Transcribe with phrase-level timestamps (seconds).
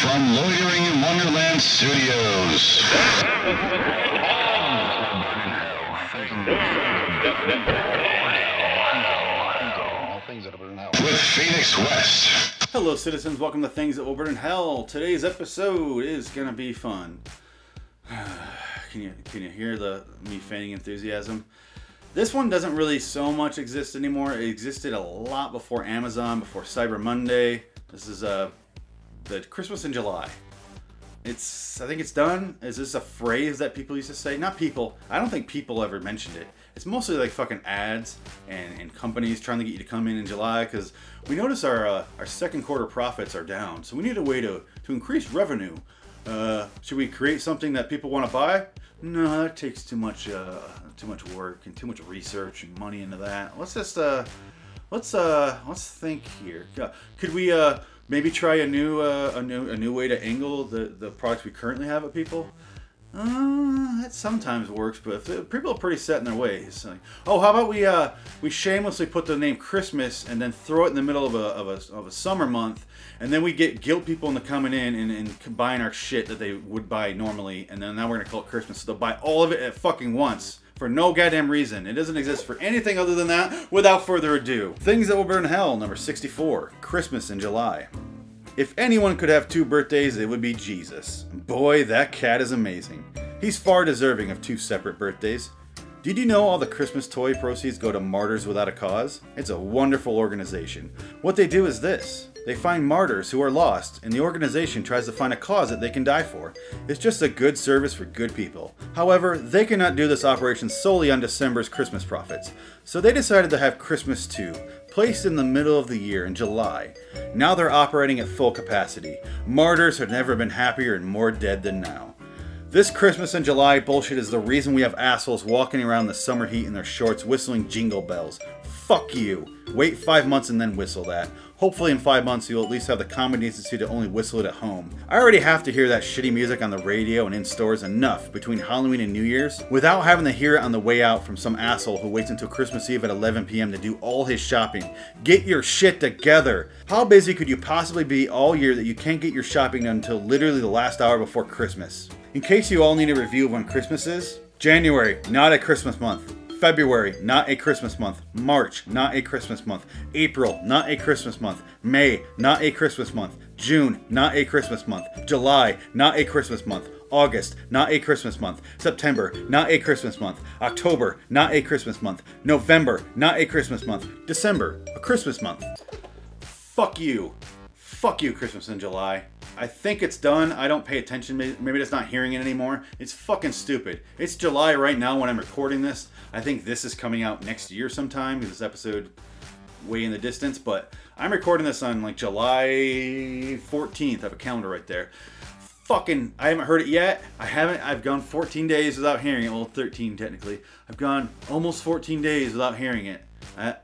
[0.00, 2.82] from Loitering in Wonderland Studios.
[11.02, 12.70] With Phoenix West.
[12.72, 13.38] Hello, citizens.
[13.38, 14.84] Welcome to Things That Will Burn in Hell.
[14.84, 17.20] Today's episode is gonna be fun.
[18.08, 21.44] can you can you hear the me feigning enthusiasm?
[22.14, 24.32] This one doesn't really so much exist anymore.
[24.32, 27.64] It existed a lot before Amazon, before Cyber Monday.
[27.92, 28.50] This is uh,
[29.30, 30.28] the Christmas in July.
[31.24, 32.56] It's I think it's done.
[32.62, 34.36] Is this a phrase that people used to say?
[34.36, 34.98] Not people.
[35.08, 36.48] I don't think people ever mentioned it.
[36.74, 38.16] It's mostly like fucking ads
[38.48, 40.92] and, and companies trying to get you to come in in July because
[41.28, 43.84] we notice our uh, our second quarter profits are down.
[43.84, 45.76] So we need a way to to increase revenue.
[46.26, 48.66] Uh, should we create something that people want to buy?
[49.02, 50.58] No, that takes too much uh,
[50.96, 53.58] too much work and too much research and money into that.
[53.58, 54.24] Let's just uh,
[54.90, 56.66] let's uh, let's think here.
[57.18, 60.64] Could we uh, maybe try a new uh, a new a new way to angle
[60.64, 62.46] the the products we currently have at people?
[63.12, 66.84] Uh, that sometimes works, but people are pretty set in their ways.
[66.84, 70.84] Like, oh, how about we uh, we shamelessly put the name Christmas and then throw
[70.84, 72.86] it in the middle of a, of a, of a summer month,
[73.18, 76.38] and then we get guilt people into coming in and, and buying our shit that
[76.38, 78.78] they would buy normally, and then now we're gonna call it Christmas.
[78.78, 81.88] So they'll buy all of it at fucking once for no goddamn reason.
[81.88, 83.72] It doesn't exist for anything other than that.
[83.72, 87.88] Without further ado, things that will burn hell, number sixty-four, Christmas in July.
[88.60, 91.22] If anyone could have two birthdays, it would be Jesus.
[91.32, 93.02] Boy, that cat is amazing.
[93.40, 95.48] He's far deserving of two separate birthdays.
[96.02, 99.22] Did you know all the Christmas toy proceeds go to Martyrs Without a Cause?
[99.34, 100.92] It's a wonderful organization.
[101.22, 105.04] What they do is this they find martyrs who are lost, and the organization tries
[105.06, 106.54] to find a cause that they can die for.
[106.88, 108.74] It's just a good service for good people.
[108.94, 112.52] However, they cannot do this operation solely on December's Christmas profits,
[112.84, 114.54] so they decided to have Christmas 2,
[114.90, 116.92] placed in the middle of the year in July.
[117.34, 119.18] Now they're operating at full capacity.
[119.46, 122.14] Martyrs have never been happier and more dead than now.
[122.70, 126.46] This Christmas in July bullshit is the reason we have assholes walking around the summer
[126.46, 128.38] heat in their shorts whistling jingle bells.
[128.62, 129.46] Fuck you.
[129.74, 131.28] Wait five months and then whistle that.
[131.60, 134.46] Hopefully, in five months, you'll at least have the common decency to only whistle it
[134.46, 134.88] at home.
[135.10, 138.32] I already have to hear that shitty music on the radio and in stores enough
[138.32, 141.36] between Halloween and New Year's without having to hear it on the way out from
[141.36, 143.70] some asshole who waits until Christmas Eve at 11 p.m.
[143.72, 144.88] to do all his shopping.
[145.22, 146.70] Get your shit together.
[146.86, 149.96] How busy could you possibly be all year that you can't get your shopping done
[149.96, 152.08] until literally the last hour before Christmas?
[152.32, 156.00] In case you all need a review of when Christmas is, January, not a Christmas
[156.00, 156.39] month.
[156.60, 158.20] February, not a Christmas month.
[158.34, 159.86] March, not a Christmas month.
[160.12, 161.62] April, not a Christmas month.
[161.82, 163.38] May, not a Christmas month.
[163.56, 165.06] June, not a Christmas month.
[165.24, 166.90] July, not a Christmas month.
[167.10, 168.60] August, not a Christmas month.
[168.76, 170.38] September, not a Christmas month.
[170.60, 172.22] October, not a Christmas month.
[172.44, 174.06] November, not a Christmas month.
[174.26, 175.64] December, a Christmas month.
[176.42, 177.34] Fuck you.
[177.72, 179.24] Fuck you, Christmas in July.
[179.60, 180.52] I think it's done.
[180.52, 181.36] I don't pay attention.
[181.36, 182.82] Maybe it's not hearing it anymore.
[182.98, 184.00] It's fucking stupid.
[184.16, 186.08] It's July right now when I'm recording this.
[186.32, 188.40] I think this is coming out next year sometime.
[188.40, 189.10] This episode
[189.86, 192.68] way in the distance, but I'm recording this on like July
[193.70, 194.20] 14th.
[194.20, 195.10] I have a calendar right there.
[195.84, 197.22] Fucking, I haven't heard it yet.
[197.38, 197.86] I haven't.
[197.86, 199.50] I've gone 14 days without hearing it.
[199.50, 200.62] Well, 13 technically.
[200.88, 203.22] I've gone almost 14 days without hearing it.
[203.58, 203.76] I,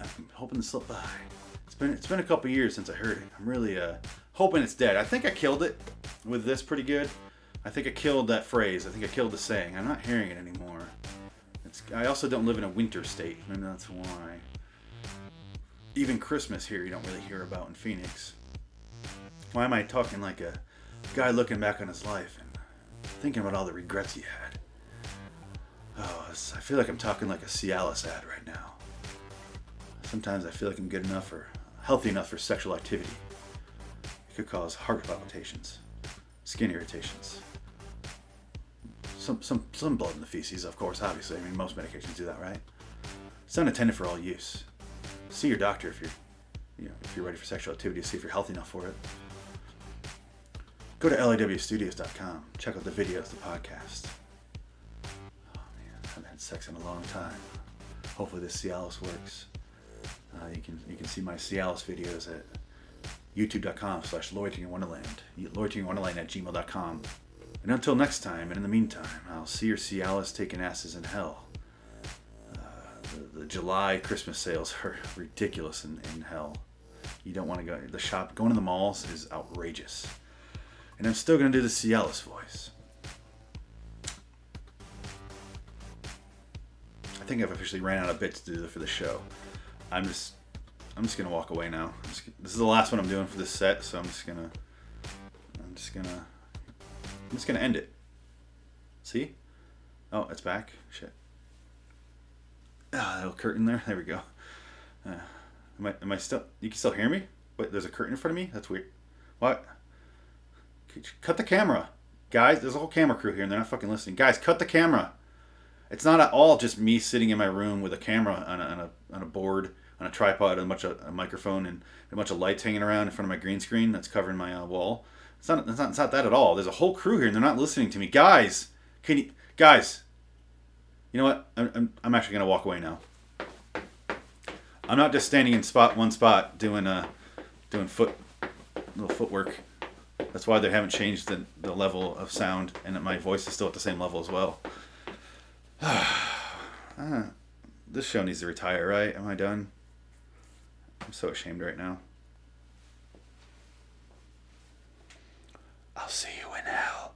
[0.00, 1.00] I'm hoping to slip by.
[1.66, 3.24] It's been it's been a couple years since I heard it.
[3.38, 3.94] I'm really uh
[4.34, 4.96] hoping it's dead.
[4.96, 5.80] I think I killed it
[6.24, 7.08] with this pretty good.
[7.64, 8.86] I think I killed that phrase.
[8.86, 9.76] I think I killed the saying.
[9.76, 10.86] I'm not hearing it anymore.
[11.64, 13.36] It's, I also don't live in a winter state.
[13.48, 14.38] Maybe that's why.
[15.94, 18.34] Even Christmas here, you don't really hear about in Phoenix.
[19.52, 20.54] Why am I talking like a
[21.14, 22.48] guy looking back on his life and
[23.20, 24.58] thinking about all the regrets he had?
[25.98, 28.72] Oh, I feel like I'm talking like a Cialis ad right now.
[30.04, 31.46] Sometimes I feel like I'm good enough or
[31.82, 33.10] healthy enough for sexual activity.
[34.32, 35.80] It could cause heart palpitations,
[36.44, 37.42] skin irritations,
[39.18, 41.02] some some some blood in the feces, of course.
[41.02, 42.56] Obviously, I mean most medications do that, right?
[43.44, 44.64] It's not intended for all use.
[45.28, 46.10] See your doctor if you're,
[46.78, 48.00] you know, if you're ready for sexual activity.
[48.00, 48.94] See if you're healthy enough for it.
[50.98, 52.44] Go to lawstudios.com.
[52.56, 54.06] Check out the videos, the podcast.
[55.04, 57.36] Oh man, I haven't had sex in a long time.
[58.16, 59.46] Hopefully this Cialis works.
[60.34, 62.46] Uh, you can you can see my Cialis videos at
[63.36, 65.22] youtube.com slash loitering in wonderland
[65.54, 65.86] loitering
[66.18, 67.02] at gmail.com
[67.62, 71.04] and until next time and in the meantime i'll see your cialis taking asses in
[71.04, 71.44] hell.
[72.54, 72.58] Uh,
[73.14, 76.56] the, the july christmas sales are ridiculous in, in hell.
[77.24, 80.06] You don't want to go the shop going to the malls is outrageous.
[80.98, 82.70] And i'm still going to do the cialis voice.
[87.20, 89.22] I think i've officially ran out of bits to do for the show.
[89.90, 90.34] I'm just
[90.96, 91.94] I'm just gonna walk away now.
[92.38, 94.50] This is the last one I'm doing for this set, so I'm just gonna
[95.58, 96.26] I'm just gonna
[97.04, 97.92] I'm just gonna end it.
[99.02, 99.34] See?
[100.12, 100.72] Oh, it's back.
[100.90, 101.12] Shit.
[102.92, 103.82] Ah, little curtain there.
[103.86, 104.20] There we go.
[105.06, 105.14] Uh,
[105.78, 106.44] am I am I still?
[106.60, 107.24] You can still hear me?
[107.56, 108.50] Wait, there's a curtain in front of me.
[108.52, 108.86] That's weird.
[109.38, 109.64] What?
[111.22, 111.88] Cut the camera,
[112.30, 112.60] guys.
[112.60, 114.16] There's a whole camera crew here, and they're not fucking listening.
[114.16, 115.12] Guys, cut the camera.
[115.90, 118.64] It's not at all just me sitting in my room with a camera on a,
[118.64, 121.82] on a, on a board on a tripod and a bunch of a microphone and
[122.10, 124.52] a bunch of lights hanging around in front of my green screen that's covering my
[124.52, 125.04] uh, wall.
[125.38, 125.90] It's not, it's not.
[125.90, 126.54] It's not that at all.
[126.54, 128.06] There's a whole crew here, and they're not listening to me.
[128.06, 128.68] Guys,
[129.02, 130.02] can you guys?
[131.12, 131.48] You know what?
[131.56, 132.98] I'm, I'm, I'm actually gonna walk away now.
[134.88, 137.06] I'm not just standing in spot one spot doing uh
[137.70, 138.16] doing foot
[138.96, 139.58] little footwork.
[140.18, 143.54] That's why they haven't changed the, the level of sound, and that my voice is
[143.54, 144.60] still at the same level as well.
[145.82, 146.04] uh,
[147.88, 149.14] this show needs to retire, right?
[149.14, 149.70] Am I done?
[151.12, 151.98] I'm so ashamed right now.
[155.94, 157.12] I'll see you in hell.